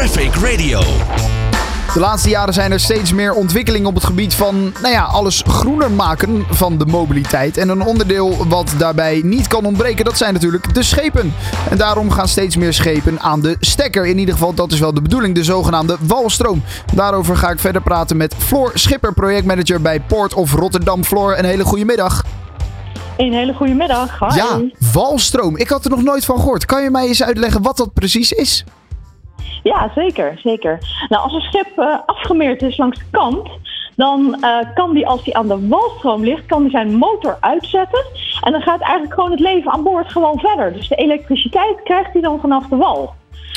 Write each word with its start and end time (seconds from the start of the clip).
Traffic 0.00 0.34
Radio. 0.34 0.80
De 1.94 2.00
laatste 2.00 2.28
jaren 2.28 2.54
zijn 2.54 2.72
er 2.72 2.80
steeds 2.80 3.12
meer 3.12 3.32
ontwikkelingen 3.32 3.88
op 3.88 3.94
het 3.94 4.04
gebied 4.04 4.34
van, 4.34 4.72
nou 4.82 4.94
ja, 4.94 5.02
alles 5.02 5.42
groener 5.46 5.90
maken 5.90 6.44
van 6.50 6.78
de 6.78 6.86
mobiliteit. 6.86 7.56
En 7.56 7.68
een 7.68 7.82
onderdeel 7.82 8.46
wat 8.48 8.74
daarbij 8.78 9.20
niet 9.24 9.46
kan 9.46 9.64
ontbreken, 9.64 10.04
dat 10.04 10.16
zijn 10.16 10.32
natuurlijk 10.32 10.74
de 10.74 10.82
schepen. 10.82 11.34
En 11.70 11.78
daarom 11.78 12.10
gaan 12.10 12.28
steeds 12.28 12.56
meer 12.56 12.72
schepen 12.72 13.20
aan 13.20 13.40
de 13.40 13.56
stekker. 13.60 14.06
In 14.06 14.18
ieder 14.18 14.34
geval, 14.34 14.54
dat 14.54 14.72
is 14.72 14.80
wel 14.80 14.94
de 14.94 15.02
bedoeling, 15.02 15.34
de 15.34 15.44
zogenaamde 15.44 15.96
walstroom. 16.00 16.62
Daarover 16.94 17.36
ga 17.36 17.50
ik 17.50 17.58
verder 17.58 17.82
praten 17.82 18.16
met 18.16 18.34
Floor 18.38 18.70
Schipper, 18.74 19.14
projectmanager 19.14 19.80
bij 19.80 20.00
Port 20.00 20.34
of 20.34 20.52
Rotterdam. 20.52 21.04
Floor, 21.04 21.38
een 21.38 21.44
hele 21.44 21.64
goede 21.64 21.84
middag. 21.84 22.24
Een 23.16 23.32
hele 23.32 23.52
goede 23.52 23.74
middag. 23.74 24.34
Ja, 24.34 24.60
walstroom. 24.92 25.56
Ik 25.56 25.68
had 25.68 25.84
er 25.84 25.90
nog 25.90 26.02
nooit 26.02 26.24
van 26.24 26.36
gehoord. 26.36 26.64
Kan 26.64 26.82
je 26.82 26.90
mij 26.90 27.06
eens 27.06 27.22
uitleggen 27.22 27.62
wat 27.62 27.76
dat 27.76 27.92
precies 27.92 28.32
is? 28.32 28.64
Ja, 29.62 29.90
zeker, 29.94 30.38
zeker. 30.42 30.78
Nou, 31.08 31.22
als 31.22 31.32
een 31.32 31.40
schip 31.40 31.78
uh, 31.78 31.98
afgemeerd 32.06 32.62
is 32.62 32.76
langs 32.76 32.98
de 32.98 33.04
kant, 33.10 33.48
dan 33.96 34.36
uh, 34.40 34.58
kan 34.74 34.94
die, 34.94 35.06
als 35.06 35.24
die 35.24 35.36
aan 35.36 35.48
de 35.48 35.68
walstroom 35.68 36.24
ligt, 36.24 36.46
kan 36.46 36.62
die 36.62 36.70
zijn 36.70 36.94
motor 36.94 37.36
uitzetten. 37.40 38.04
En 38.40 38.52
dan 38.52 38.62
gaat 38.62 38.80
eigenlijk 38.80 39.14
gewoon 39.14 39.30
het 39.30 39.40
leven 39.40 39.72
aan 39.72 39.82
boord 39.82 40.10
gewoon 40.10 40.38
verder. 40.38 40.72
Dus 40.72 40.88
de 40.88 40.94
elektriciteit 40.94 41.82
krijgt 41.82 42.12
hij 42.12 42.22
dan 42.22 42.40
vanaf 42.40 42.66
de 42.66 42.76
wal. 42.76 43.14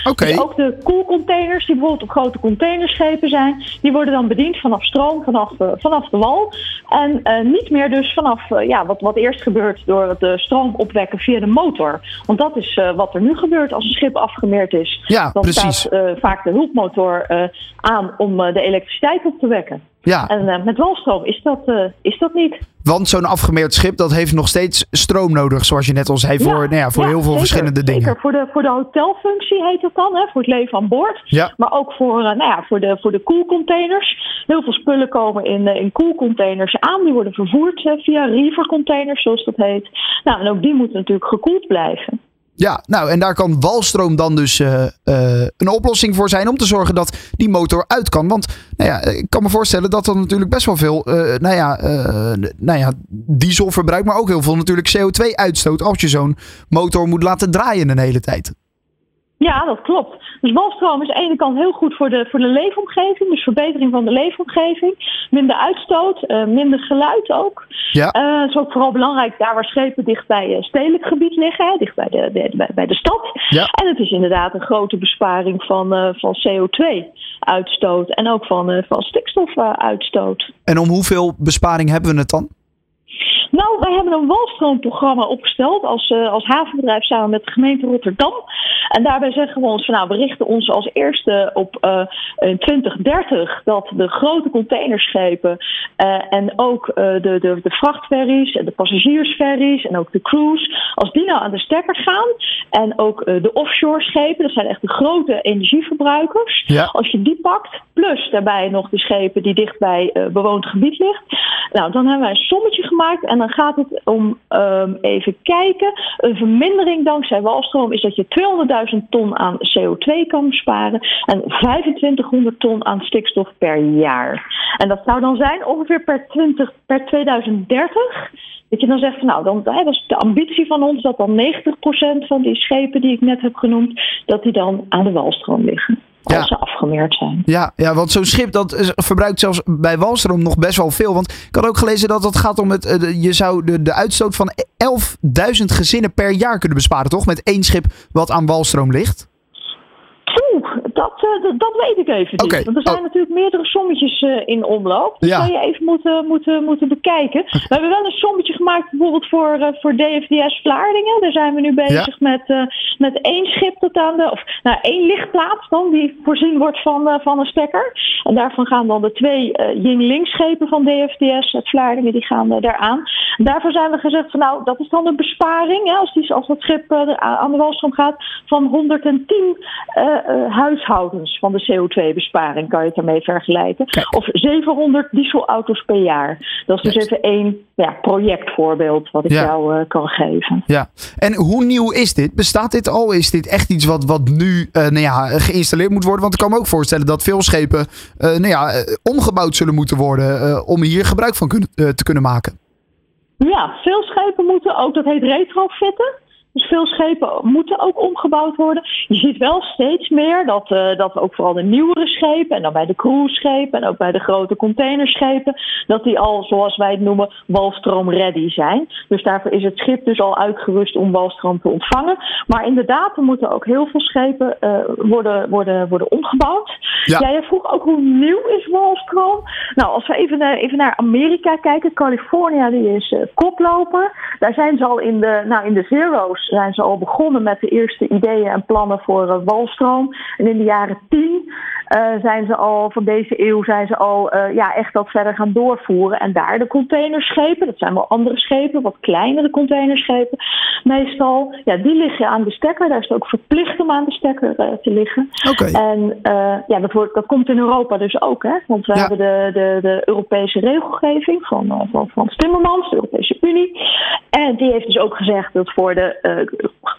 Oké. 0.09 0.25
Dus 0.25 0.39
ook 0.39 0.55
de 0.55 0.77
koelcontainers, 0.83 1.65
die 1.65 1.75
bijvoorbeeld 1.75 2.09
op 2.09 2.15
grote 2.15 2.39
containerschepen 2.39 3.29
zijn, 3.29 3.63
die 3.81 3.91
worden 3.91 4.13
dan 4.13 4.27
bediend 4.27 4.57
vanaf 4.57 4.85
stroom, 4.85 5.23
vanaf, 5.23 5.51
uh, 5.59 5.71
vanaf 5.77 6.09
de 6.09 6.17
wal. 6.17 6.53
En 6.89 7.19
uh, 7.23 7.51
niet 7.51 7.69
meer 7.69 7.89
dus 7.89 8.13
vanaf 8.13 8.49
uh, 8.49 8.67
ja, 8.67 8.85
wat, 8.85 9.01
wat 9.01 9.15
eerst 9.15 9.41
gebeurt 9.41 9.81
door 9.85 10.15
de 10.19 10.37
stroom 10.37 10.73
opwekken 10.75 11.19
via 11.19 11.39
de 11.39 11.45
motor. 11.45 12.01
Want 12.25 12.39
dat 12.39 12.57
is 12.57 12.79
wat 12.95 13.15
er 13.15 13.21
nu 13.21 13.37
gebeurt 13.37 13.73
als 13.73 13.85
een 13.85 13.91
schip 13.91 14.15
afgemeerd 14.15 14.73
is. 14.73 15.03
Ja, 15.07 15.31
dan 15.31 15.41
precies. 15.41 15.79
staat 15.79 16.19
vaak 16.19 16.43
de 16.43 16.49
hulpmotor 16.49 17.25
aan 17.75 18.13
om 18.17 18.37
de 18.37 18.61
elektriciteit 18.61 19.25
op 19.25 19.39
te 19.39 19.47
wekken. 19.47 19.81
Ja. 20.03 20.27
En 20.27 20.63
met 20.63 20.77
walstroom 20.77 21.25
is 21.25 21.41
dat, 21.43 21.71
is 22.01 22.17
dat 22.19 22.33
niet. 22.33 22.57
Want 22.83 23.07
zo'n 23.07 23.25
afgemeerd 23.25 23.73
schip 23.73 23.97
dat 23.97 24.13
heeft 24.13 24.33
nog 24.33 24.47
steeds 24.47 24.87
stroom 24.91 25.31
nodig, 25.33 25.65
zoals 25.65 25.85
je 25.85 25.93
net 25.93 26.09
al 26.09 26.17
zei, 26.17 26.39
voor, 26.39 26.61
ja, 26.61 26.69
nou 26.69 26.75
ja, 26.75 26.89
voor 26.89 27.03
ja, 27.03 27.09
heel 27.09 27.21
veel 27.21 27.31
zeker, 27.31 27.47
verschillende 27.47 27.83
dingen. 27.83 28.01
Zeker, 28.01 28.21
voor 28.21 28.31
de, 28.31 28.47
voor 28.53 28.61
de 28.61 28.69
hotelfunctie 28.69 29.63
heet 29.63 29.81
dat 29.81 29.95
dan, 29.95 30.15
hè, 30.15 30.25
voor 30.31 30.41
het 30.41 30.49
leven 30.49 30.77
aan 30.77 30.87
boord. 30.87 31.21
Ja. 31.25 31.53
Maar 31.57 31.71
ook 31.71 31.93
voor, 31.93 32.19
uh, 32.19 32.25
nou 32.25 32.37
ja, 32.37 32.65
voor, 32.67 32.79
de, 32.79 32.97
voor 33.01 33.11
de 33.11 33.19
koelcontainers. 33.19 34.17
Heel 34.47 34.61
veel 34.61 34.73
spullen 34.73 35.09
komen 35.09 35.45
in, 35.45 35.67
in 35.67 35.91
koelcontainers 35.91 36.79
aan. 36.79 37.03
Die 37.03 37.13
worden 37.13 37.33
vervoerd 37.33 37.81
via 37.81 38.25
reefercontainers, 38.25 39.21
zoals 39.21 39.45
dat 39.45 39.55
heet. 39.55 39.89
Nou, 40.23 40.39
en 40.39 40.47
ook 40.49 40.61
die 40.61 40.73
moeten 40.73 40.97
natuurlijk 40.97 41.27
gekoeld 41.27 41.67
blijven. 41.67 42.19
Ja, 42.55 42.83
nou 42.85 43.09
en 43.09 43.19
daar 43.19 43.33
kan 43.33 43.59
walstroom 43.59 44.15
dan 44.15 44.35
dus 44.35 44.59
uh, 44.59 44.85
uh, 45.03 45.47
een 45.57 45.67
oplossing 45.67 46.15
voor 46.15 46.29
zijn 46.29 46.47
om 46.47 46.57
te 46.57 46.65
zorgen 46.65 46.95
dat 46.95 47.17
die 47.31 47.49
motor 47.49 47.85
uit 47.87 48.09
kan. 48.09 48.27
Want 48.27 48.45
nou 48.77 48.89
ja, 48.89 49.01
ik 49.01 49.25
kan 49.29 49.43
me 49.43 49.49
voorstellen 49.49 49.89
dat 49.89 50.07
er 50.07 50.15
natuurlijk 50.15 50.49
best 50.49 50.65
wel 50.65 50.77
veel 50.77 51.09
uh, 51.09 51.37
nou 51.37 51.55
ja, 51.55 51.79
nou 52.57 52.79
ja, 52.79 52.91
diesel 53.27 53.71
verbruikt, 53.71 54.05
maar 54.05 54.17
ook 54.17 54.27
heel 54.27 54.41
veel 54.41 54.55
natuurlijk 54.55 54.97
CO2 54.97 55.35
uitstoot 55.35 55.81
als 55.81 56.01
je 56.01 56.07
zo'n 56.07 56.37
motor 56.69 57.07
moet 57.07 57.23
laten 57.23 57.51
draaien 57.51 57.89
een 57.89 57.97
hele 57.97 58.19
tijd. 58.19 58.51
Ja, 59.43 59.65
dat 59.65 59.81
klopt. 59.81 60.15
Dus 60.41 60.51
walstroom 60.51 61.01
is 61.01 61.09
aan 61.09 61.21
de 61.21 61.25
ene 61.25 61.35
kant 61.35 61.57
heel 61.57 61.71
goed 61.71 61.95
voor 61.95 62.09
de, 62.09 62.27
voor 62.29 62.39
de 62.39 62.47
leefomgeving. 62.47 63.29
Dus 63.29 63.43
verbetering 63.43 63.91
van 63.91 64.05
de 64.05 64.11
leefomgeving. 64.11 65.25
Minder 65.29 65.55
uitstoot, 65.55 66.23
uh, 66.27 66.45
minder 66.45 66.79
geluid 66.79 67.29
ook. 67.29 67.65
Ja. 67.91 68.15
Uh, 68.15 68.41
het 68.41 68.49
is 68.49 68.55
ook 68.55 68.71
vooral 68.71 68.91
belangrijk 68.91 69.37
daar 69.37 69.53
waar 69.53 69.63
schepen 69.63 70.05
dicht 70.05 70.27
bij 70.27 70.49
uh, 70.49 70.61
stedelijk 70.61 71.05
gebied 71.05 71.35
liggen. 71.35 71.65
Hè, 71.65 71.77
dicht 71.77 71.95
bij 71.95 72.07
de, 72.09 72.29
de, 72.33 72.51
bij, 72.55 72.69
bij 72.75 72.85
de 72.85 72.95
stad. 72.95 73.31
Ja. 73.49 73.65
En 73.65 73.87
het 73.87 73.99
is 73.99 74.11
inderdaad 74.11 74.53
een 74.53 74.61
grote 74.61 74.97
besparing 74.97 75.63
van, 75.63 76.15
van 76.17 76.35
CO2-uitstoot. 76.47 78.09
En 78.09 78.27
ook 78.27 78.45
van, 78.45 78.83
van 78.87 79.01
stikstofuitstoot. 79.01 80.51
En 80.63 80.77
om 80.77 80.87
hoeveel 80.87 81.33
besparing 81.37 81.89
hebben 81.89 82.11
we 82.11 82.19
het 82.19 82.29
dan? 82.29 82.49
Nou, 83.59 83.77
wij 83.79 83.93
hebben 83.93 84.13
een 84.13 84.27
walstroomprogramma 84.27 85.23
opgesteld 85.23 85.83
als, 85.83 86.09
uh, 86.09 86.31
als 86.31 86.45
havenbedrijf 86.45 87.03
samen 87.03 87.29
met 87.29 87.45
de 87.45 87.51
gemeente 87.51 87.85
Rotterdam. 87.85 88.33
En 88.93 89.03
daarbij 89.03 89.31
zeggen 89.31 89.61
we 89.61 89.67
ons 89.67 89.85
van 89.85 89.95
nou, 89.95 90.07
we 90.07 90.15
richten 90.15 90.45
ons 90.45 90.69
als 90.69 90.89
eerste 90.93 91.49
op 91.53 91.77
uh, 91.81 92.05
in 92.35 92.57
2030 92.57 93.61
dat 93.63 93.91
de 93.95 94.07
grote 94.07 94.49
containerschepen 94.49 95.57
uh, 95.97 96.33
en 96.33 96.53
ook 96.55 96.91
de, 96.95 97.19
de, 97.21 97.59
de 97.63 97.69
vrachtferries 97.69 98.55
en 98.55 98.65
de 98.65 98.71
passagiersferries 98.71 99.85
en 99.85 99.97
ook 99.97 100.11
de 100.11 100.21
cruise, 100.21 100.77
als 100.93 101.11
die 101.11 101.25
nou 101.25 101.41
aan 101.41 101.51
de 101.51 101.59
stekker 101.59 101.95
gaan 101.95 102.27
en 102.69 102.99
ook 102.99 103.25
de 103.25 103.53
offshore 103.53 104.01
schepen, 104.01 104.43
dat 104.43 104.53
zijn 104.53 104.67
echt 104.67 104.81
de 104.81 104.93
grote 104.93 105.41
energieverbruikers. 105.41 106.63
Ja. 106.67 106.83
Als 106.83 107.11
je 107.11 107.21
die 107.21 107.39
pakt, 107.41 107.81
plus 107.93 108.29
daarbij 108.31 108.69
nog 108.69 108.89
de 108.89 108.99
schepen 108.99 109.43
die 109.43 109.53
dicht 109.53 109.79
bij 109.79 110.29
bewoond 110.31 110.65
gebied 110.65 110.99
ligt, 110.99 111.23
nou 111.73 111.91
dan 111.91 112.05
hebben 112.05 112.21
wij 112.21 112.29
een 112.29 112.35
sommetje 112.35 112.83
gemaakt 112.83 113.25
en 113.25 113.37
dan 113.37 113.49
gaat 113.49 113.75
het 113.75 114.01
om 114.03 114.39
um, 114.49 114.97
even 115.01 115.35
kijken. 115.41 115.93
Een 116.17 116.35
vermindering 116.35 117.05
dankzij 117.05 117.41
walstroom 117.41 117.91
is 117.91 118.01
dat 118.01 118.15
je 118.15 118.25
200.000 118.93 119.09
ton 119.09 119.37
aan 119.37 119.57
CO2 119.57 120.27
kan 120.27 120.49
besparen 120.49 120.99
en 121.25 121.43
2500 121.47 122.59
ton 122.59 122.85
aan 122.85 123.01
stikstof 123.01 123.49
per 123.57 123.77
jaar. 123.77 124.45
En 124.77 124.87
dat 124.87 125.01
zou 125.05 125.19
dan 125.19 125.35
zijn 125.35 125.65
ongeveer 125.65 126.03
per, 126.03 126.27
20, 126.27 126.73
per 126.85 127.05
2030. 127.05 128.52
Dat 128.73 128.81
je 128.81 128.87
dan 128.87 128.97
zegt 128.99 129.17
van 129.17 129.27
nou, 129.27 129.43
dan, 129.43 129.61
dat 129.63 129.87
is 129.87 130.03
de 130.07 130.15
ambitie 130.17 130.65
van 130.67 130.83
ons 130.83 131.01
dat 131.01 131.17
dan 131.17 131.29
90% 132.23 132.27
van 132.27 132.41
die 132.41 132.55
schepen 132.55 133.01
die 133.01 133.11
ik 133.13 133.21
net 133.21 133.41
heb 133.41 133.55
genoemd, 133.55 134.01
dat 134.25 134.43
die 134.43 134.51
dan 134.51 134.85
aan 134.89 135.03
de 135.03 135.11
walstroom 135.11 135.63
liggen. 135.65 135.99
Als 136.23 136.35
Ja. 136.35 136.43
ze 136.45 136.57
afgemeerd 136.57 137.13
zijn. 137.15 137.41
Ja, 137.45 137.71
ja 137.75 137.93
want 137.93 138.11
zo'n 138.11 138.25
schip 138.25 138.51
dat 138.51 138.93
verbruikt 138.95 139.39
zelfs 139.39 139.61
bij 139.65 139.97
walstroom 139.97 140.43
nog 140.43 140.57
best 140.57 140.77
wel 140.77 140.91
veel. 140.91 141.13
Want 141.13 141.31
ik 141.47 141.55
had 141.55 141.65
ook 141.67 141.77
gelezen 141.77 142.07
dat 142.07 142.23
het 142.23 142.35
gaat 142.37 142.59
om 142.59 142.71
het. 142.71 142.85
eh, 142.85 143.23
je 143.23 143.33
zou 143.33 143.63
de, 143.63 143.81
de 143.81 143.93
uitstoot 143.93 144.35
van 144.35 144.51
11.000 144.51 145.65
gezinnen 145.65 146.13
per 146.13 146.31
jaar 146.31 146.57
kunnen 146.59 146.77
besparen, 146.77 147.09
toch? 147.09 147.25
Met 147.25 147.43
één 147.43 147.63
schip 147.63 147.85
wat 148.11 148.31
aan 148.31 148.45
walstroom 148.45 148.91
ligt. 148.91 149.31
Oeh, 151.25 151.43
dat, 151.43 151.59
dat, 151.59 151.73
weet 151.87 151.97
ik 151.97 152.07
even 152.07 152.37
niet. 152.43 152.63
Want 152.65 152.77
er 152.77 152.81
zijn 152.83 152.97
Oh. 152.97 153.03
natuurlijk 153.03 153.33
meerdere 153.33 153.65
sommetjes 153.65 154.21
uh, 154.21 154.41
in 154.45 154.63
omloop. 154.63 155.15
Dat 155.19 155.29
Ja. 155.29 155.39
zou 155.45 155.51
je 155.51 155.59
even 155.67 155.85
moeten, 155.85 156.25
moeten, 156.27 156.63
moeten 156.63 156.87
bekijken. 156.87 157.43
We 157.43 157.65
hebben 157.75 157.89
wel 157.89 158.05
een 158.05 158.11
sommetje 158.11 158.53
gemaakt 158.53 158.89
bijvoorbeeld 158.91 159.27
voor, 159.29 159.57
uh, 159.59 159.67
voor 159.81 159.95
DFDS 159.95 160.59
Vlaardingen. 160.61 161.21
Daar 161.21 161.31
zijn 161.31 161.53
we 161.55 161.61
nu 161.61 161.73
bezig 161.73 162.19
met, 162.19 162.41
uh, 162.47 162.65
met 162.97 163.21
één 163.21 163.45
schip 163.45 163.75
tot 163.79 163.95
aan 163.97 164.17
de... 164.17 164.31
Of 164.31 164.43
nou, 164.63 164.77
één 164.81 165.05
lichtplaats 165.05 165.69
dan, 165.69 165.91
die 165.91 166.19
voorzien 166.23 166.57
wordt 166.57 166.81
van, 166.81 167.19
van 167.23 167.39
een 167.39 167.45
stekker. 167.45 167.91
En 168.23 168.35
daarvan 168.35 168.65
gaan 168.65 168.87
dan 168.87 169.01
de 169.01 169.11
twee 169.11 169.57
uh, 169.59 169.83
Yingling 169.83 170.27
schepen 170.27 170.67
van 170.67 170.83
DFDS 170.83 171.53
uit 171.53 171.69
Vlaardingen, 171.69 172.11
die 172.11 172.25
gaan 172.25 172.53
uh, 172.53 172.61
daaraan. 172.61 173.03
Daarvoor 173.37 173.71
zijn 173.71 173.91
we 173.91 173.97
gezegd 173.97 174.31
van 174.31 174.39
nou, 174.39 174.63
dat 174.63 174.79
is 174.79 174.89
dan 174.89 175.07
een 175.07 175.15
besparing. 175.15 175.87
Hè, 175.89 175.93
als, 175.93 176.13
die, 176.13 176.33
als 176.33 176.47
dat 176.47 176.61
schip 176.61 176.91
uh, 176.91 177.13
aan 177.13 177.51
de 177.51 177.57
walstroom 177.57 177.93
gaat 177.93 178.15
van 178.45 178.65
110 178.65 179.25
uh, 179.27 180.03
uh, 180.03 180.55
huishoudens 180.55 181.39
van 181.39 181.51
de 181.51 181.63
CO2-besparing 181.71 182.69
kan 182.69 182.79
je 182.79 182.85
het 182.85 182.95
daarmee 182.95 183.21
vergelijken. 183.21 183.85
Kijk. 183.85 184.15
Of 184.15 184.25
700 184.31 185.07
dieselauto's 185.11 185.83
per 185.85 186.01
jaar. 186.03 186.63
Dat 186.65 186.85
is 186.85 186.93
dus 186.93 187.03
even 187.03 187.21
één 187.21 187.57
ja, 187.75 187.91
projectvoorbeeld 188.01 189.11
wat 189.11 189.25
ik 189.25 189.31
Ja. 189.31 189.43
jou 189.43 189.85
kan 189.85 190.07
geven. 190.07 190.63
Ja. 190.65 190.89
En 191.17 191.35
hoe 191.35 191.65
nieuw 191.65 191.91
is 191.91 192.13
dit? 192.13 192.33
Bestaat 192.33 192.71
dit 192.71 192.87
al? 192.87 193.11
Is 193.11 193.31
dit 193.31 193.47
echt 193.47 193.69
iets 193.69 193.85
wat, 193.85 194.05
wat 194.05 194.29
nu 194.29 194.69
eh, 194.71 194.81
nou 194.81 194.99
ja, 194.99 195.27
geïnstalleerd 195.39 195.89
moet 195.89 196.03
worden? 196.03 196.21
Want 196.21 196.33
ik 196.33 196.39
kan 196.39 196.49
me 196.49 196.57
ook 196.57 196.67
voorstellen 196.67 197.05
dat 197.05 197.23
veel 197.23 197.41
schepen 197.41 197.79
eh, 197.79 197.85
nou 198.17 198.47
ja, 198.47 198.69
eh, 198.69 198.95
omgebouwd 199.03 199.55
zullen 199.55 199.73
moeten 199.73 199.97
worden 199.97 200.41
eh, 200.41 200.67
om 200.67 200.81
hier 200.83 201.05
gebruik 201.05 201.35
van 201.35 201.49
eh, 201.49 201.89
te 201.89 202.03
kunnen 202.03 202.23
maken. 202.23 202.59
Ja, 203.37 203.75
veel 203.83 204.03
schepen 204.03 204.45
moeten 204.45 204.75
ook, 204.75 204.93
dat 204.93 205.05
heet 205.05 205.23
retrofitten. 205.23 206.21
Dus 206.53 206.63
veel 206.63 206.85
schepen 206.85 207.39
moeten 207.41 207.79
ook 207.79 208.01
omgebouwd 208.01 208.55
worden. 208.55 208.83
Je 209.07 209.15
ziet 209.15 209.37
wel 209.37 209.61
steeds 209.61 210.09
meer 210.09 210.45
dat, 210.45 210.67
dat 210.97 211.15
ook 211.15 211.35
vooral 211.35 211.53
de 211.53 211.63
nieuwere 211.63 212.07
schepen, 212.07 212.55
en 212.55 212.61
dan 212.61 212.73
bij 212.73 212.85
de 212.85 212.95
cruiseschepen 212.95 213.81
en 213.81 213.87
ook 213.87 213.97
bij 213.97 214.11
de 214.11 214.19
grote 214.19 214.55
containerschepen, 214.55 215.55
dat 215.87 216.03
die 216.03 216.19
al, 216.19 216.43
zoals 216.43 216.77
wij 216.77 216.91
het 216.91 216.99
noemen, 216.99 217.33
walstroom 217.47 218.09
ready 218.09 218.49
zijn. 218.49 218.89
Dus 219.07 219.23
daarvoor 219.23 219.51
is 219.51 219.63
het 219.63 219.77
schip 219.77 220.05
dus 220.05 220.19
al 220.19 220.37
uitgerust 220.37 220.95
om 220.95 221.11
walstroom 221.11 221.61
te 221.61 221.69
ontvangen. 221.69 222.17
Maar 222.47 222.65
inderdaad, 222.65 223.17
er 223.17 223.23
moeten 223.23 223.51
ook 223.51 223.65
heel 223.65 223.85
veel 223.85 224.01
schepen 224.01 224.57
worden, 224.95 225.49
worden, 225.49 225.89
worden 225.89 226.11
omgebouwd. 226.11 226.77
Ja. 227.03 227.41
Vroeg 227.41 227.71
ook 227.73 227.83
hoe 227.83 228.01
nieuw 228.01 228.47
is 228.47 228.67
walstroom? 228.67 229.43
Nou, 229.75 229.91
als 229.91 230.07
we 230.07 230.15
even, 230.15 230.41
even 230.41 230.77
naar 230.77 230.95
Amerika 230.95 231.55
kijken, 231.55 231.93
California 231.93 232.69
die 232.69 232.95
is 232.95 233.11
uh, 233.11 233.19
koploper. 233.33 234.35
Daar 234.39 234.53
zijn 234.53 234.77
ze 234.77 234.85
al 234.85 234.99
in 234.99 235.19
de, 235.19 235.43
nou, 235.47 235.65
in 235.65 235.73
de 235.73 235.85
zero's 235.89 236.47
zijn 236.47 236.73
ze 236.73 236.81
al 236.81 236.97
begonnen 236.97 237.43
met 237.43 237.59
de 237.59 237.67
eerste 237.67 238.07
ideeën 238.07 238.47
en 238.47 238.65
plannen 238.65 238.99
voor 238.99 239.27
uh, 239.27 239.35
walstroom. 239.45 240.15
En 240.37 240.47
in 240.47 240.57
de 240.57 240.63
jaren 240.63 240.97
tien 241.09 241.53
zijn 242.21 242.45
ze 242.45 242.55
al 242.55 242.91
van 242.91 243.03
deze 243.03 243.47
eeuw 243.47 243.63
zijn 243.63 243.87
ze 243.87 243.97
al 243.97 244.37
ja, 244.37 244.75
echt 244.75 244.93
dat 244.93 245.09
verder 245.09 245.35
gaan 245.35 245.51
doorvoeren. 245.53 246.19
En 246.19 246.33
daar 246.33 246.59
de 246.59 246.67
containerschepen, 246.67 247.65
dat 247.65 247.77
zijn 247.77 247.93
wel 247.93 248.07
andere 248.07 248.37
schepen, 248.37 248.81
wat 248.81 248.95
kleinere 248.99 249.49
containerschepen 249.49 250.37
meestal. 250.83 251.55
Ja, 251.63 251.77
die 251.77 251.95
liggen 251.95 252.27
aan 252.27 252.43
de 252.43 252.51
stekker. 252.51 252.89
Daar 252.89 252.99
is 252.99 253.07
het 253.07 253.17
ook 253.17 253.27
verplicht 253.27 253.79
om 253.79 253.91
aan 253.91 254.05
de 254.05 254.11
stekker 254.11 254.55
te 254.55 254.91
liggen. 254.91 255.29
En 255.73 256.19
ja, 256.67 256.79
dat, 256.79 256.91
wordt, 256.91 257.13
dat 257.13 257.25
komt 257.25 257.49
in 257.49 257.57
Europa 257.57 257.97
dus 257.97 258.21
ook. 258.21 258.43
Hè? 258.43 258.57
Want 258.67 258.85
we 258.85 258.99
hebben 258.99 259.17
de, 259.17 259.49
de, 259.53 259.77
de 259.81 260.01
Europese 260.05 260.59
regelgeving 260.59 261.45
van, 261.45 261.87
van, 261.91 262.09
van 262.09 262.31
Timmermans, 262.35 262.89
de 262.89 262.95
Europese 262.95 263.37
Unie. 263.41 263.79
En 264.29 264.55
die 264.55 264.71
heeft 264.71 264.85
dus 264.85 264.97
ook 264.97 265.15
gezegd 265.15 265.53
dat 265.53 265.73
voor 265.73 265.95
de, 265.95 266.17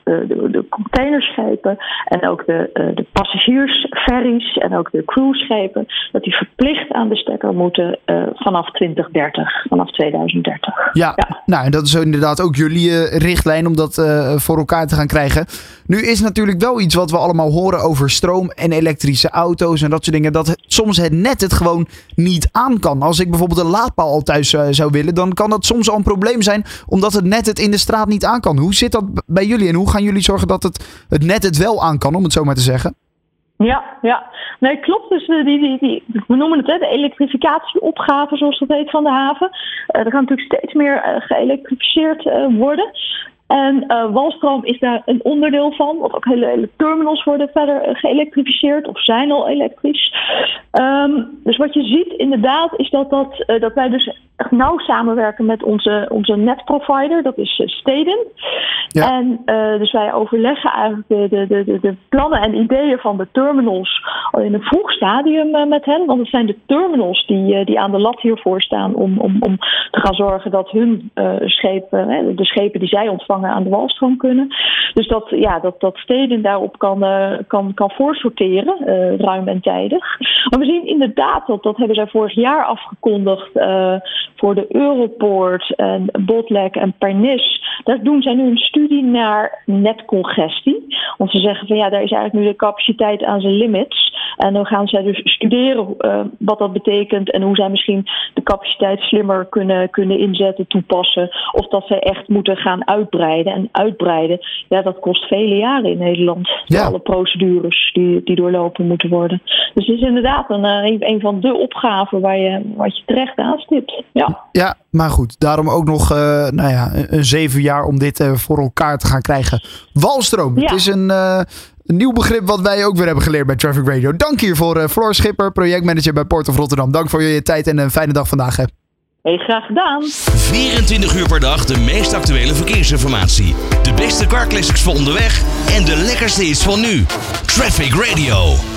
de, 0.04 0.50
de 0.50 0.68
containerschepen 0.68 1.76
en 2.04 2.28
ook 2.28 2.46
de, 2.46 2.70
de 2.94 3.06
passagiersferries 3.12 4.56
en 4.56 4.76
ook 4.76 4.83
de 4.90 5.04
cruiseschepen, 5.04 5.86
dat 6.12 6.22
die 6.22 6.34
verplicht 6.34 6.92
aan 6.92 7.08
de 7.08 7.16
stekker 7.16 7.54
moeten 7.54 7.98
uh, 8.06 8.22
vanaf 8.34 8.70
2030, 8.70 9.66
vanaf 9.68 9.90
2030. 9.90 10.74
Ja, 10.92 11.12
ja, 11.16 11.42
nou 11.46 11.64
en 11.64 11.70
dat 11.70 11.86
is 11.86 11.94
inderdaad 11.94 12.40
ook 12.40 12.56
jullie 12.56 12.88
uh, 12.88 13.16
richtlijn 13.16 13.66
om 13.66 13.76
dat 13.76 13.98
uh, 13.98 14.36
voor 14.36 14.58
elkaar 14.58 14.86
te 14.86 14.94
gaan 14.94 15.06
krijgen. 15.06 15.46
Nu 15.86 16.02
is 16.02 16.20
natuurlijk 16.20 16.60
wel 16.60 16.80
iets 16.80 16.94
wat 16.94 17.10
we 17.10 17.18
allemaal 17.18 17.50
horen 17.50 17.80
over 17.80 18.10
stroom 18.10 18.50
en 18.50 18.72
elektrische 18.72 19.30
auto's 19.30 19.82
en 19.82 19.90
dat 19.90 20.04
soort 20.04 20.16
dingen, 20.16 20.32
dat 20.32 20.46
het, 20.46 20.64
soms 20.66 20.96
het 20.96 21.12
net 21.12 21.40
het 21.40 21.52
gewoon 21.52 21.86
niet 22.14 22.48
aan 22.52 22.78
kan. 22.78 23.02
Als 23.02 23.20
ik 23.20 23.30
bijvoorbeeld 23.30 23.60
een 23.60 23.66
laadpaal 23.66 24.08
al 24.08 24.22
thuis 24.22 24.56
zou 24.70 24.90
willen, 24.90 25.14
dan 25.14 25.32
kan 25.32 25.50
dat 25.50 25.64
soms 25.64 25.90
al 25.90 25.96
een 25.96 26.02
probleem 26.02 26.42
zijn, 26.42 26.64
omdat 26.86 27.12
het 27.12 27.24
net 27.24 27.46
het 27.46 27.58
in 27.58 27.70
de 27.70 27.78
straat 27.78 28.08
niet 28.08 28.24
aan 28.24 28.40
kan. 28.40 28.58
Hoe 28.58 28.74
zit 28.74 28.92
dat 28.92 29.04
bij 29.26 29.46
jullie 29.46 29.68
en 29.68 29.74
hoe 29.74 29.90
gaan 29.90 30.02
jullie 30.02 30.22
zorgen 30.22 30.48
dat 30.48 30.62
het, 30.62 31.04
het 31.08 31.24
net 31.24 31.42
het 31.42 31.56
wel 31.56 31.82
aan 31.82 31.98
kan, 31.98 32.14
om 32.14 32.22
het 32.22 32.32
zo 32.32 32.44
maar 32.44 32.54
te 32.54 32.60
zeggen? 32.60 32.94
Ja, 33.56 33.84
ja. 34.02 34.30
Nee, 34.60 34.76
klopt. 34.76 35.08
Dus 35.08 35.26
die, 35.26 35.44
die, 35.44 35.78
die, 35.80 36.02
we 36.26 36.36
noemen 36.36 36.58
het 36.58 36.80
de 36.80 36.86
elektrificatieopgave, 36.86 38.36
zoals 38.36 38.58
dat 38.58 38.68
heet, 38.68 38.90
van 38.90 39.04
de 39.04 39.10
haven. 39.10 39.50
Uh, 39.50 40.04
er 40.04 40.10
gaan 40.10 40.20
natuurlijk 40.20 40.54
steeds 40.54 40.72
meer 40.72 40.94
uh, 40.94 41.14
geëlektrificeerd 41.18 42.22
worden. 42.50 42.90
En 43.46 43.86
walstroom 44.12 44.64
is 44.64 44.78
daar 44.78 45.02
een 45.04 45.24
onderdeel 45.24 45.72
van. 45.72 45.98
Want 45.98 46.14
ook 46.14 46.24
hele, 46.24 46.46
hele 46.46 46.68
terminals 46.76 47.24
worden 47.24 47.50
verder 47.52 47.96
geëlektrificeerd 47.96 48.88
of 48.88 49.02
zijn 49.02 49.30
al 49.30 49.48
elektrisch. 49.48 50.14
Um, 50.72 51.40
dus 51.44 51.56
wat 51.56 51.74
je 51.74 51.82
ziet 51.82 52.12
inderdaad 52.16 52.78
is 52.78 52.90
dat, 52.90 53.10
dat, 53.10 53.44
dat 53.60 53.74
wij 53.74 53.88
dus 53.88 54.18
nauw 54.50 54.78
samenwerken 54.78 55.46
met 55.46 55.62
onze, 55.62 56.06
onze 56.08 56.36
netprovider. 56.36 57.22
Dat 57.22 57.38
is 57.38 57.58
uh, 57.58 57.66
Steden. 57.66 58.18
Ja. 58.88 59.10
En 59.10 59.40
dus 59.78 59.92
wij 59.92 60.12
overleggen 60.12 60.70
eigenlijk 60.70 61.08
de, 61.08 61.46
de, 61.48 61.64
de, 61.64 61.80
de 61.80 61.96
plannen 62.08 62.40
en 62.40 62.54
ideeën 62.54 62.98
van 62.98 63.16
de 63.16 63.28
terminals 63.32 64.02
al 64.30 64.40
in 64.40 64.54
een 64.54 64.62
vroeg 64.62 64.92
stadium 64.92 65.68
met 65.68 65.84
hen. 65.84 66.06
Want 66.06 66.20
het 66.20 66.28
zijn 66.28 66.46
de 66.46 66.58
terminals 66.66 67.26
die, 67.26 67.64
die 67.64 67.80
aan 67.80 67.90
de 67.90 67.98
lat 67.98 68.20
hiervoor 68.20 68.62
staan 68.62 68.94
om, 68.94 69.18
om, 69.18 69.36
om 69.40 69.56
te 69.90 70.00
gaan 70.00 70.14
zorgen 70.14 70.50
dat 70.50 70.70
hun 70.70 71.10
schepen, 71.44 72.36
de 72.36 72.44
schepen 72.44 72.80
die 72.80 72.88
zij 72.88 73.08
ontvangen 73.08 73.50
aan 73.50 73.62
de 73.62 73.70
walstroom 73.70 74.16
kunnen. 74.16 74.54
Dus 74.94 75.08
dat, 75.08 75.26
ja, 75.30 75.58
dat, 75.58 75.80
dat 75.80 75.96
steden 75.96 76.42
daarop 76.42 76.78
kan, 76.78 77.04
uh, 77.04 77.32
kan, 77.46 77.74
kan 77.74 77.90
voorsorteren, 77.90 78.76
uh, 78.86 79.16
ruim 79.18 79.48
en 79.48 79.60
tijdig. 79.60 80.18
Maar 80.50 80.58
we 80.58 80.64
zien 80.64 80.86
inderdaad 80.86 81.46
dat, 81.46 81.62
dat 81.62 81.76
hebben 81.76 81.96
zij 81.96 82.06
vorig 82.06 82.34
jaar 82.34 82.64
afgekondigd 82.64 83.50
uh, 83.54 83.94
voor 84.36 84.54
de 84.54 84.66
Europoort 84.68 85.74
en 85.76 86.06
Botlek 86.20 86.76
en 86.76 86.94
Pernis. 86.98 87.62
Daar 87.84 88.02
doen 88.02 88.22
zij 88.22 88.34
nu 88.34 88.50
een 88.50 88.56
studie 88.56 89.02
naar 89.02 89.62
netcongestie. 89.66 90.96
Want 91.16 91.30
ze 91.30 91.38
zeggen 91.38 91.66
van 91.66 91.76
ja, 91.76 91.88
daar 91.88 92.02
is 92.02 92.10
eigenlijk 92.10 92.44
nu 92.44 92.50
de 92.50 92.56
capaciteit 92.56 93.24
aan 93.24 93.40
zijn 93.40 93.54
limits. 93.54 94.12
En 94.36 94.52
dan 94.52 94.66
gaan 94.66 94.88
zij 94.88 95.02
dus 95.02 95.20
studeren 95.24 95.96
wat 96.38 96.58
dat 96.58 96.72
betekent 96.72 97.30
en 97.30 97.42
hoe 97.42 97.56
zij 97.56 97.68
misschien 97.68 98.06
de 98.34 98.42
capaciteit 98.42 99.00
slimmer 99.00 99.46
kunnen, 99.46 99.90
kunnen 99.90 100.18
inzetten, 100.18 100.66
toepassen. 100.66 101.30
Of 101.52 101.68
dat 101.68 101.86
zij 101.86 101.98
echt 101.98 102.28
moeten 102.28 102.56
gaan 102.56 102.88
uitbreiden. 102.88 103.52
En 103.52 103.68
uitbreiden, 103.72 104.38
ja, 104.68 104.82
dat 104.84 105.00
kost 105.00 105.24
vele 105.28 105.56
jaren 105.56 105.90
in 105.90 105.98
Nederland. 105.98 106.48
Ja. 106.64 106.84
Alle 106.84 106.98
procedures 106.98 107.90
die, 107.92 108.20
die 108.24 108.36
doorlopen 108.36 108.86
moeten 108.86 109.08
worden. 109.08 109.42
Dus 109.74 109.86
het 109.86 109.96
is 109.96 110.02
inderdaad 110.02 110.50
een, 110.50 110.64
een, 110.64 110.96
een 110.98 111.20
van 111.20 111.40
de 111.40 111.54
opgaven 111.54 112.20
waar 112.20 112.38
je, 112.38 112.72
wat 112.76 112.96
je 112.96 113.02
terecht 113.06 113.38
aanstipt. 113.38 114.02
Ja. 114.12 114.40
ja, 114.52 114.74
maar 114.90 115.10
goed, 115.10 115.40
daarom 115.40 115.70
ook 115.70 115.84
nog 115.84 116.12
uh, 116.12 116.18
nou 116.48 116.70
ja, 116.70 116.90
een 117.08 117.24
zeven 117.24 117.60
jaar 117.60 117.84
om 117.84 117.98
dit 117.98 118.20
uh, 118.20 118.32
voor 118.32 118.58
elkaar 118.58 118.98
te 118.98 119.06
gaan 119.06 119.20
krijgen. 119.20 119.62
Walstroom, 119.92 120.58
ja. 120.58 120.62
het 120.62 120.72
is 120.72 120.86
een, 120.86 121.08
uh, 121.08 121.40
een 121.86 121.96
nieuw 121.96 122.12
begrip 122.12 122.46
wat 122.46 122.60
wij 122.60 122.84
ook 122.84 122.96
weer 122.96 123.06
hebben 123.06 123.24
geleerd 123.24 123.46
bij 123.46 123.56
Traffic 123.56 123.86
Radio. 123.86 124.16
Dank 124.16 124.40
hiervoor, 124.40 124.88
Floor 124.88 125.14
Schipper, 125.14 125.52
projectmanager 125.52 126.12
bij 126.12 126.24
Port 126.24 126.48
of 126.48 126.56
Rotterdam. 126.56 126.92
Dank 126.92 127.10
voor 127.10 127.22
je 127.22 127.42
tijd 127.42 127.66
en 127.66 127.78
een 127.78 127.90
fijne 127.90 128.12
dag 128.12 128.28
vandaag. 128.28 128.56
Hè. 128.56 128.64
Hey, 129.24 129.36
graag 129.36 129.66
gedaan. 129.66 130.02
24 130.02 131.14
uur 131.14 131.28
per 131.28 131.40
dag 131.40 131.64
de 131.64 131.78
meest 131.78 132.12
actuele 132.12 132.54
verkeersinformatie. 132.54 133.54
De 133.82 133.92
beste 133.92 134.26
car 134.26 134.46
classics 134.46 134.82
voor 134.82 134.94
onderweg 134.94 135.42
en 135.70 135.84
de 135.84 135.96
lekkerste 135.96 136.46
is 136.46 136.62
van 136.62 136.80
nu. 136.80 137.04
Traffic 137.46 137.94
Radio. 137.94 138.73